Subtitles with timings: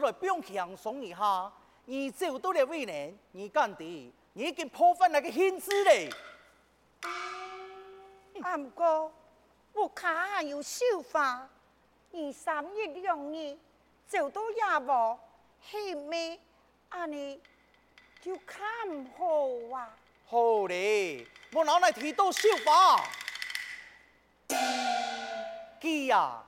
[0.00, 1.52] 出来表强松一下，
[1.84, 6.08] 你走到了为难，你干的，你已经破坏那个限制嘞。
[8.42, 9.12] 阿姆哥，
[9.74, 11.46] 我卡有绣花，
[12.12, 13.58] 你三日两日
[14.06, 15.18] 走到也无，
[15.70, 16.40] 嘿咩？
[16.88, 17.38] 阿你
[18.22, 18.62] 就看
[19.18, 19.94] 好啊？
[20.26, 23.04] 好嘞，我拿来提到绣花。
[25.78, 26.42] 佢呀，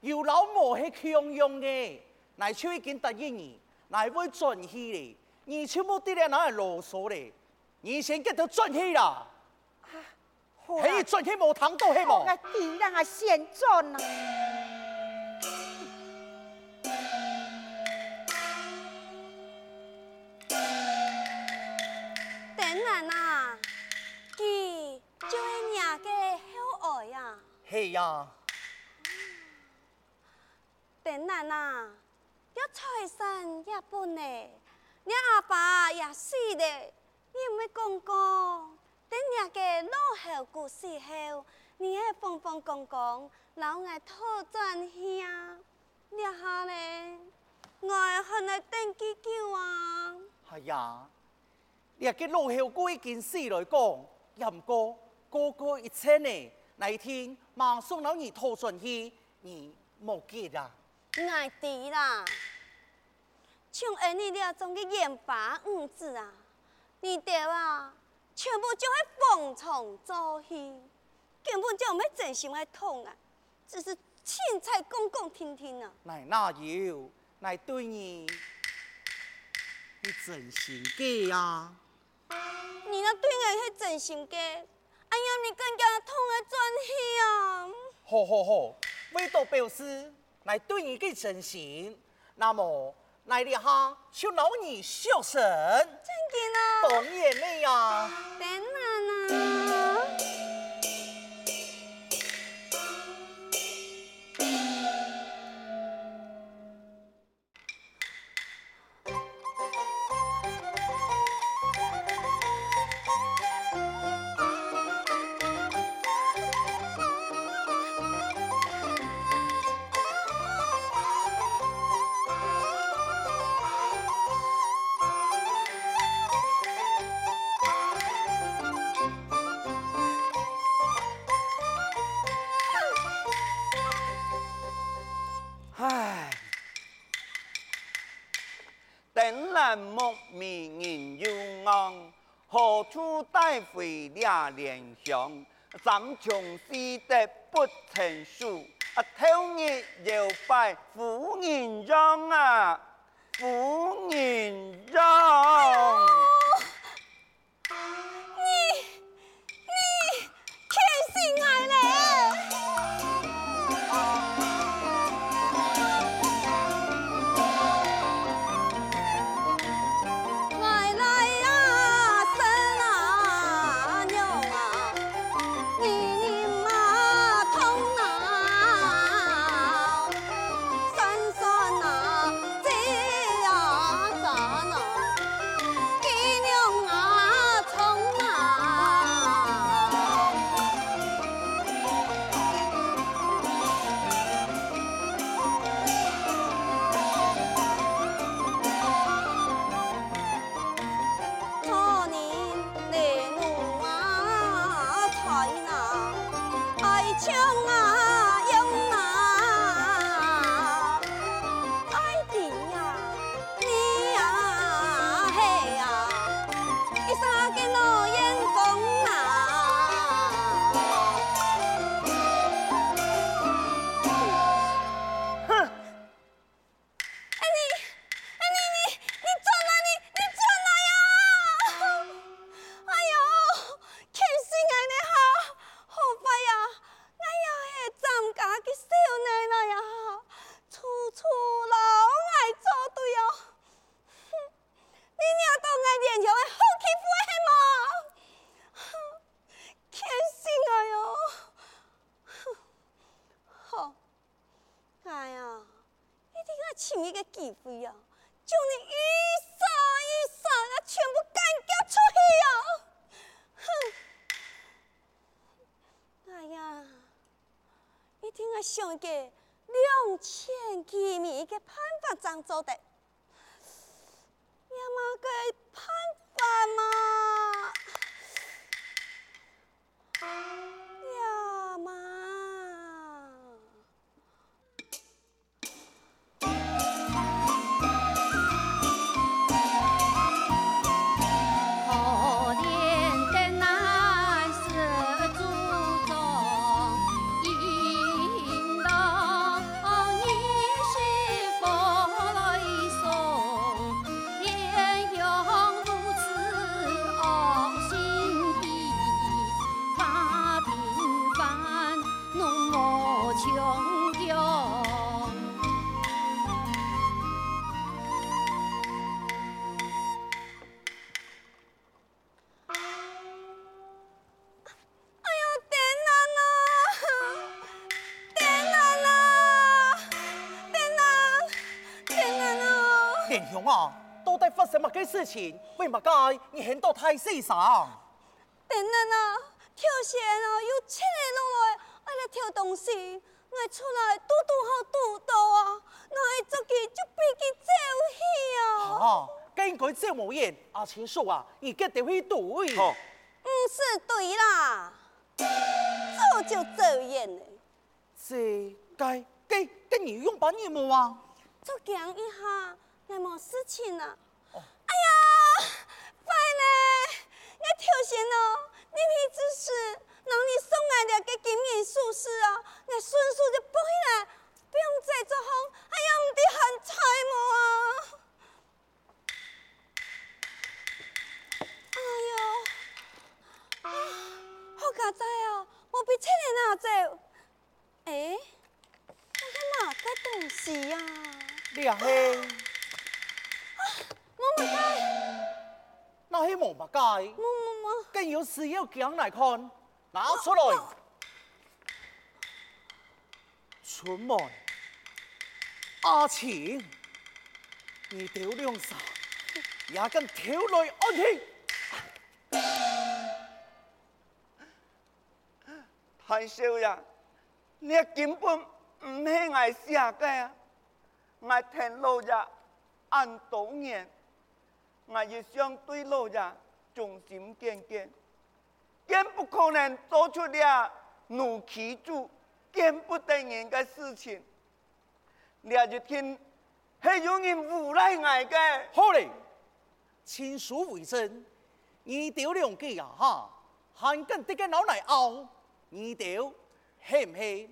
[0.00, 1.98] 有老母系强用嘅，
[2.38, 5.16] 乃就已经答应你，乃会转去咧。
[5.44, 7.32] 你全部啲咧，哪会啰嗦咧？
[7.80, 9.26] 你先给他转去啦。
[9.82, 9.90] 啊，
[10.64, 12.20] 可以转去无糖都系冇。
[12.20, 13.98] 我啲人系先转啊。
[22.56, 23.58] 等等啊，
[24.36, 25.36] 佢就系
[25.72, 27.34] 娘嘅好爱呀。
[27.66, 28.28] 嘿呀。
[31.02, 31.88] 等等啊，
[32.58, 34.50] 要财神也本嘞，
[35.04, 36.92] 你阿爸也死嘞，
[37.32, 38.78] 你唔会讲讲？
[39.08, 41.44] 等日嘅老后故事后，
[41.76, 45.56] 你系风风光光，老爱拖转去啊！
[46.10, 47.20] 你下咧，
[47.80, 50.16] 我系来等几久啊？
[50.50, 51.08] 系呀，
[51.96, 54.98] 你阿嘅老后过一件事来讲，任过
[55.30, 56.52] 个个一切呢？
[56.74, 59.12] 那一天马上老二拖转去，
[59.42, 59.72] 你
[60.04, 60.68] 冇记啦。
[61.16, 62.24] 爱弟啦，
[63.72, 66.32] 像儿女俩种的盐巴五子啊，
[67.00, 67.92] 你哋啊，
[68.36, 70.54] 全部就会逢场作戏，
[71.42, 73.16] 根本就唔系真心爱痛啊，
[73.66, 75.90] 只是凊彩讲讲听听啊。
[76.04, 77.10] 奶哪有？
[77.40, 78.26] 奶对你，
[80.02, 81.72] 你真心假啊？
[82.28, 84.64] 你那对我迄真心假，哎呀，
[85.44, 87.68] 你更加痛的转去啊！
[88.04, 88.76] 好好好，
[89.14, 90.12] 味道表示。
[90.48, 91.94] 来对你给真心，
[92.36, 92.94] 那么
[93.26, 95.44] 来里哈，就劳你孝顺。
[95.44, 98.10] 真的呢，当然了呀。
[139.76, 142.12] 莫名人又昂，
[142.46, 145.44] 何处带回俩莲香？
[145.84, 146.72] 三穷四
[147.06, 148.64] 德不成数，
[148.94, 149.26] 啊，偷
[149.56, 152.80] 日又拜夫人让啊，
[153.38, 156.27] 夫人让。
[268.78, 272.72] 就给两千几米的攀爬长做的。
[335.04, 336.40] 事情为乜解？
[336.52, 337.56] 你很多太细声。
[338.68, 339.36] 等等啊，
[339.74, 347.70] 跳线啊，又请你落来，我来跳东西，我出来嘟嘟好嘟嘟啊，我自己就比佢走
[348.12, 348.20] 去
[348.60, 348.62] 啊。
[349.00, 352.38] 啊，根据这模样，阿青说啊，你嘅定会对。
[352.76, 352.94] 哦，
[353.44, 354.92] 唔是对啦，
[355.38, 357.42] 早就走远了。
[358.20, 361.16] 是该该跟你用把你么啊？
[361.62, 362.76] 再讲一下，
[363.08, 364.16] 有冇事情啊？
[364.52, 365.08] 哎呀，
[366.24, 366.62] 快嘞！
[367.58, 369.72] 我跳线哦，你咪只是
[370.24, 373.72] 让你送来的个金银首饰啊，我顺手就背
[374.06, 374.26] 来，
[374.70, 375.48] 不用再做红。
[375.88, 376.92] 哎呀，唔得很彩
[377.30, 377.60] 么啊！
[381.96, 382.32] 哎呦，
[383.88, 383.90] 啊，
[384.78, 385.66] 好佳哉哦！
[385.90, 386.88] 我被车来拿走。
[388.04, 388.36] 哎，
[389.08, 390.94] 我干嘛个东西呀？
[391.72, 391.96] 两
[396.58, 396.74] 黑。
[396.74, 397.34] 那是冇乜解，
[398.12, 399.70] 更有事要讲来看，
[400.10, 400.62] 拿出来。
[403.82, 404.36] 出门，
[406.02, 406.84] 阿晴，
[408.10, 408.96] 你丢两啥？
[409.88, 411.40] 也敢跳来安听？
[416.26, 416.98] 太少呀！
[417.78, 418.60] 你根本
[419.00, 420.52] 唔系爱写嘅啊！
[421.48, 422.38] 爱听老人
[423.08, 424.06] 按多年。
[425.10, 426.52] 我也想对老人
[426.94, 428.10] 忠心耿耿，
[429.06, 430.92] 更不可能做出了
[431.28, 432.28] 怒气主
[432.70, 434.42] 见不得人的事情。
[435.62, 436.38] 你就听，
[437.02, 438.82] 系有人诬赖我嘅。
[438.92, 439.30] 好嘞，
[440.24, 441.44] 亲书为证，
[442.04, 443.50] 你丢两句啊哈，
[443.94, 445.48] 还跟这个老奶拗，
[445.88, 446.52] 你丢，
[447.06, 447.70] 系唔系？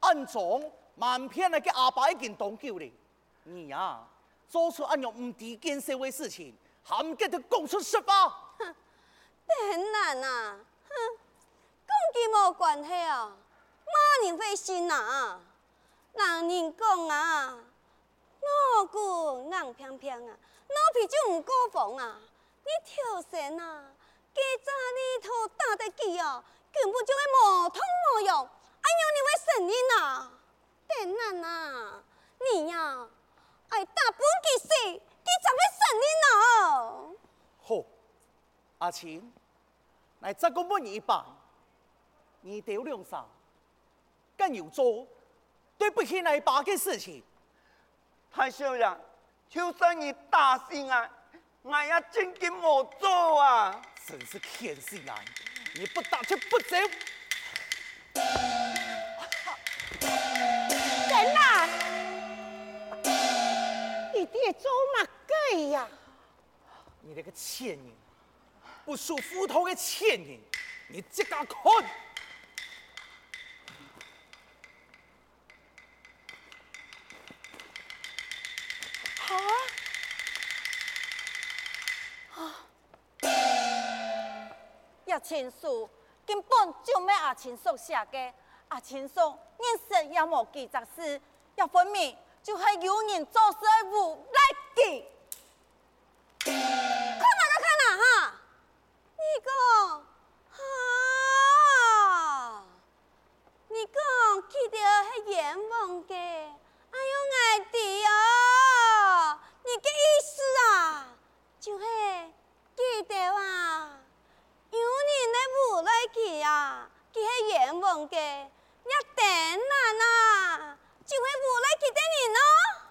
[0.00, 2.86] 暗中瞒骗那个阿爸已经当久了，
[3.44, 4.08] 你呀、啊，
[4.46, 6.54] 做出那样唔地见社会事情。
[6.84, 8.28] 还给他供出实话？
[8.58, 8.74] 哼，
[9.70, 10.58] 很难啊！
[10.88, 10.94] 哼，
[11.86, 13.34] 跟佢冇关系啊！
[13.86, 15.40] 马人会信啊？
[16.12, 17.58] 人人讲啊，
[18.76, 20.36] 我姑硬평평啊，
[20.68, 22.18] 老皮就唔过分啊！
[22.64, 23.84] 你挑衅啊，
[24.34, 26.44] 给咋你头打得起啊？
[26.72, 27.80] 根本就会无痛
[28.14, 30.30] 无痒，哎呦，你会承认啊？
[30.86, 32.02] 很难啊！
[32.40, 33.08] 你呀、啊，
[33.70, 35.02] 爱打本给谁？
[35.24, 37.16] 你怎么算你呢？
[37.62, 37.84] 好，
[38.78, 39.32] 阿青，
[40.20, 41.24] 来这个问你一把，
[42.42, 43.24] 你丢两啥？
[44.36, 45.06] 更有做
[45.78, 47.22] 对不起那一把的事情。
[48.30, 49.00] 太小了，
[49.48, 51.08] 就算你大心啊，
[51.62, 53.80] 我也真嘅冇做啊！
[54.06, 55.18] 真是天心啊！
[55.76, 56.76] 你不打就不走。
[64.24, 65.06] 你爹做嘛？
[65.52, 65.86] 哎呀！
[67.02, 67.92] 你那个贱人，
[68.86, 70.40] 不守妇道的贱人，
[70.88, 71.50] 你这个看！
[79.28, 79.36] 啊！
[82.34, 82.66] 啊！
[85.04, 85.90] 叶青书
[86.24, 88.34] 根本就没阿青所写的，
[88.68, 91.20] 阿青说认识也无记杂事，
[91.56, 94.38] 要分明就是有人做事无来
[94.74, 95.10] 的。
[96.44, 98.04] 看哪个看哪哈！
[99.16, 99.48] 你讲
[100.52, 100.60] 哈，
[103.68, 103.96] 你讲
[104.50, 109.40] 记得系阎王嘅，哎呦爱弟啊！
[109.64, 111.16] 你嘅意思啊，
[111.58, 111.84] 就系
[112.76, 114.00] 记得啊，
[114.70, 118.14] 有人来无来去啊，佢系阎王嘅，
[118.84, 121.66] 一定难啊，就系无来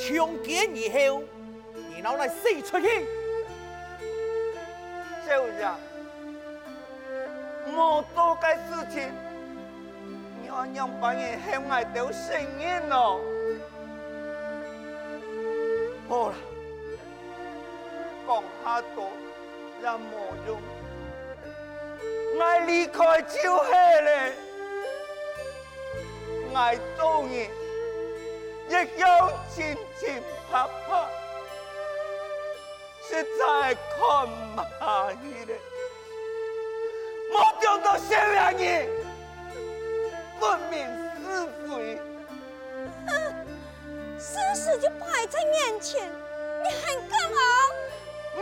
[0.00, 1.22] 从今以后，
[1.94, 3.06] 你拿来死出去，
[5.26, 5.68] 小姐，
[7.66, 9.12] 莫做该事情，
[10.42, 13.20] 娘娘把你害爱都生硬了。
[16.08, 16.34] 好了，
[18.26, 19.10] 讲下多
[19.82, 20.00] 也冇
[20.46, 20.58] 用，
[22.38, 23.70] 我离开就系
[24.02, 24.32] 咧，
[26.52, 26.56] 我
[26.96, 27.30] 做人
[28.70, 30.90] 亦要清清白白，
[33.02, 33.98] 实在看
[34.28, 35.58] 唔下去咧，
[37.32, 38.86] 冇叫做小人儿，
[40.38, 40.72] 分明
[41.18, 41.26] 是
[41.66, 41.68] 非。
[44.20, 46.08] 事实就摆在眼前，
[46.62, 47.38] 你还干嘛？
[48.36, 48.40] 你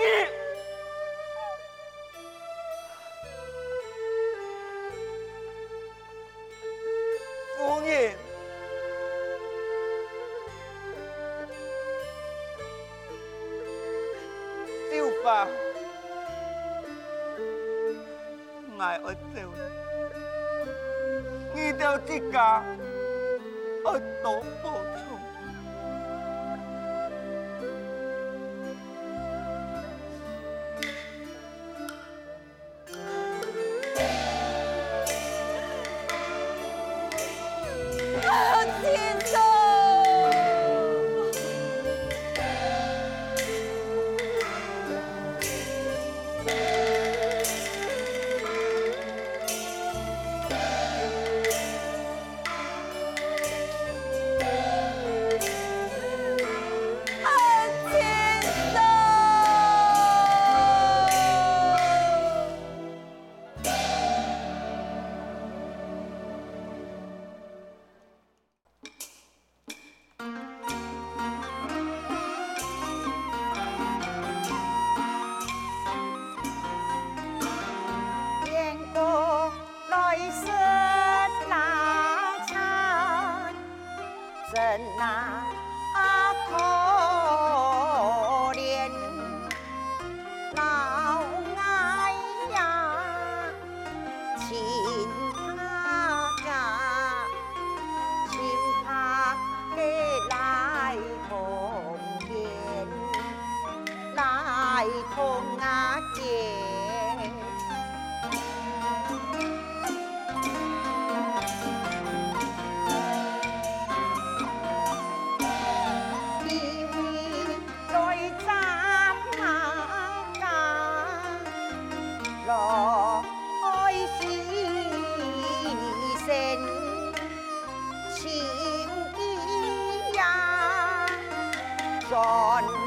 [132.11, 132.78] On.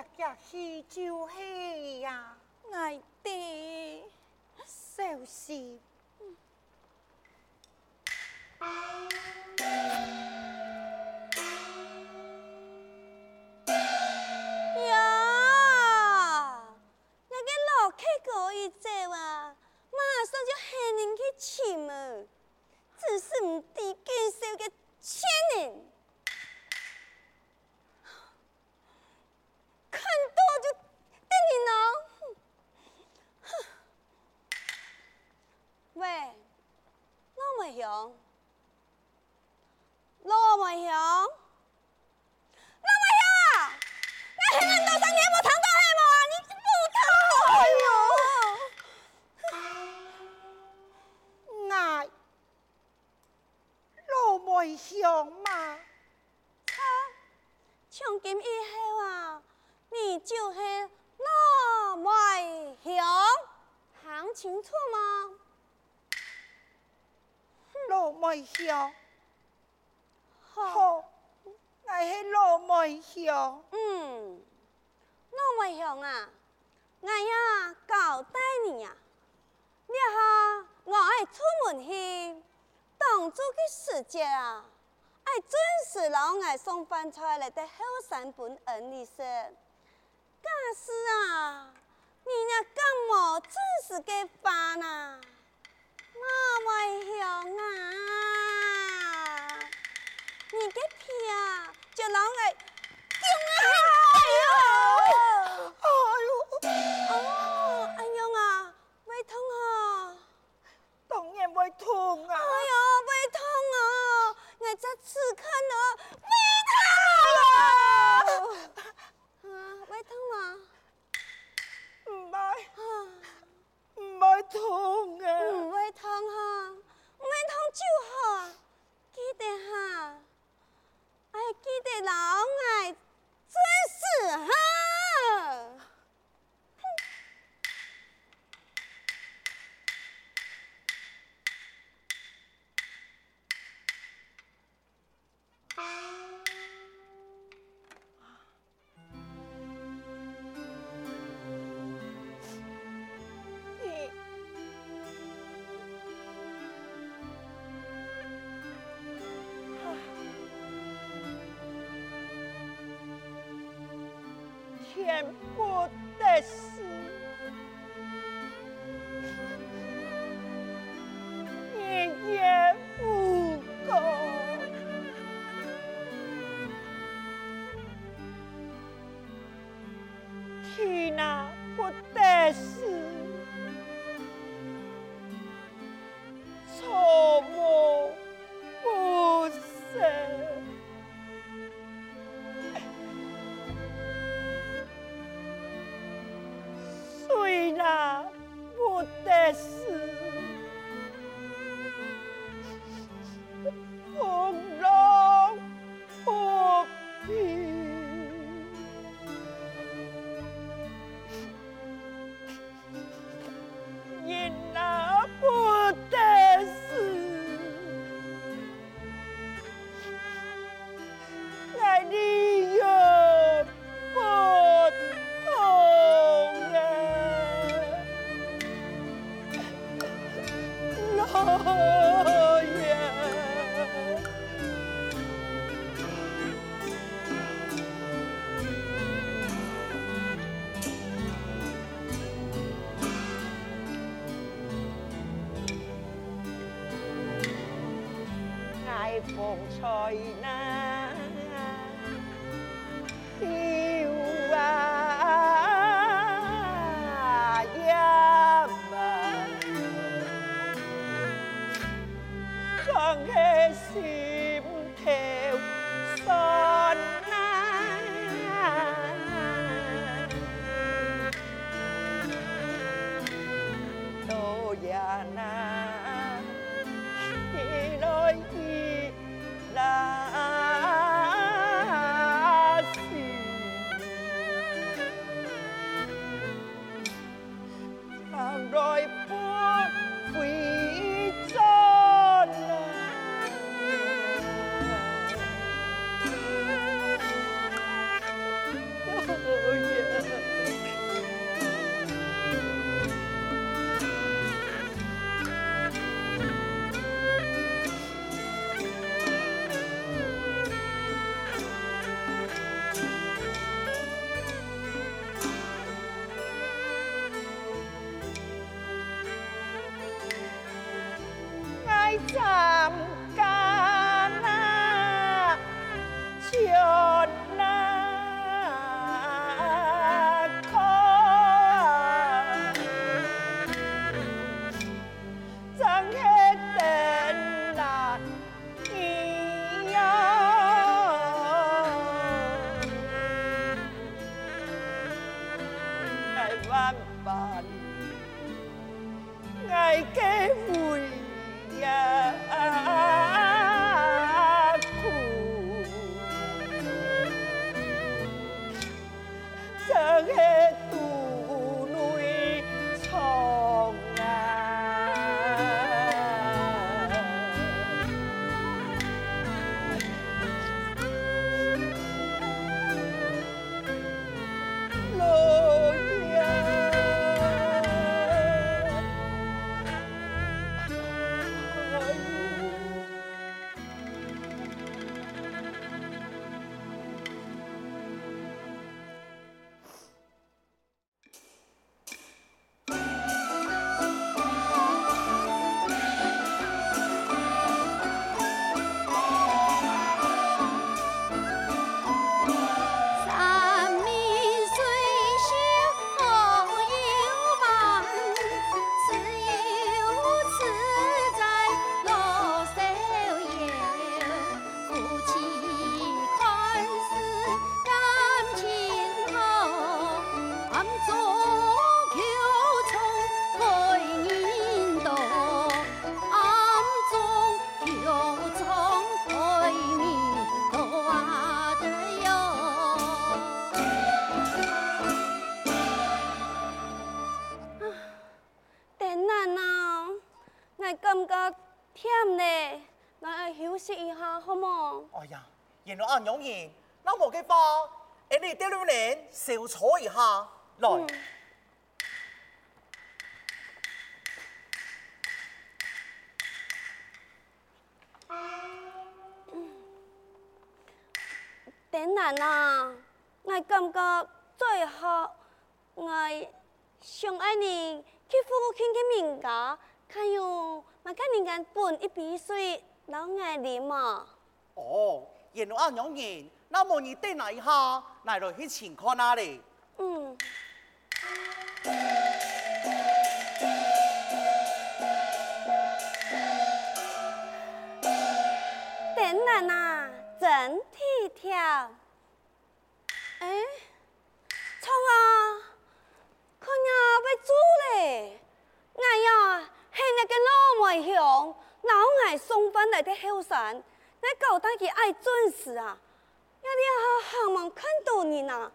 [0.00, 2.34] 老爱夹夹去就去呀，
[2.72, 4.02] 爱的，
[4.64, 5.78] 小心。
[75.90, 76.28] 老梅香啊，
[77.00, 78.92] 我呀交代你呀，
[79.88, 82.40] 你哈我爱出门去，
[82.96, 84.64] 当初的时节啊，
[85.24, 85.50] 爱准
[85.92, 87.72] 时老爱送饭出来的后
[88.08, 90.92] 山本恩你说，假使
[91.26, 91.74] 啊，
[92.24, 93.52] 你呀干么准
[93.88, 95.20] 时给饭呐？
[96.14, 97.20] 老梅香
[97.58, 97.58] 啊，
[100.52, 101.74] 你给皮啊？
[101.96, 102.54] 就老爱，哎
[104.38, 104.50] 呦，
[111.40, 112.74] 然胃痛啊，哎呀，
[113.08, 113.40] 胃痛
[113.74, 113.80] 啊，
[114.58, 115.74] 我这此刻呢，
[116.20, 116.28] 胃
[116.68, 116.70] 痛
[117.56, 117.58] 啊，
[119.44, 119.48] 啊，
[119.88, 120.36] 胃痛吗？
[122.06, 122.36] 唔系，
[122.76, 122.82] 唔
[182.14, 182.52] 哪，
[461.90, 462.92] 等等啊，
[463.42, 465.34] 我感觉最好
[465.94, 466.08] 我
[467.00, 469.76] 想爱你去附近嘅民家，
[470.08, 474.26] 看有乜嘅人间搬一杯水，老爱啉嘛。
[474.74, 475.26] 哦。
[475.52, 479.60] 沿路阿娘言，那么你等来一下，来来去情况那里。
[479.98, 480.38] 嗯。
[489.16, 490.08] 等奶奶
[490.40, 490.80] 真
[491.40, 491.54] 体贴。
[491.54, 491.88] 哎，
[494.82, 495.12] 冲啊，
[496.60, 496.90] 看呀
[497.24, 497.52] 要煮
[497.96, 498.38] 嘞，
[498.94, 499.30] 哎呀，
[499.94, 500.50] 现那个老
[500.86, 501.16] 梅香，
[501.82, 501.92] 老
[502.26, 503.82] 爱送饭来的后山。
[504.20, 505.96] 那狗蛋去爱准时啊！
[506.62, 508.70] 要你好好忙看到你呢。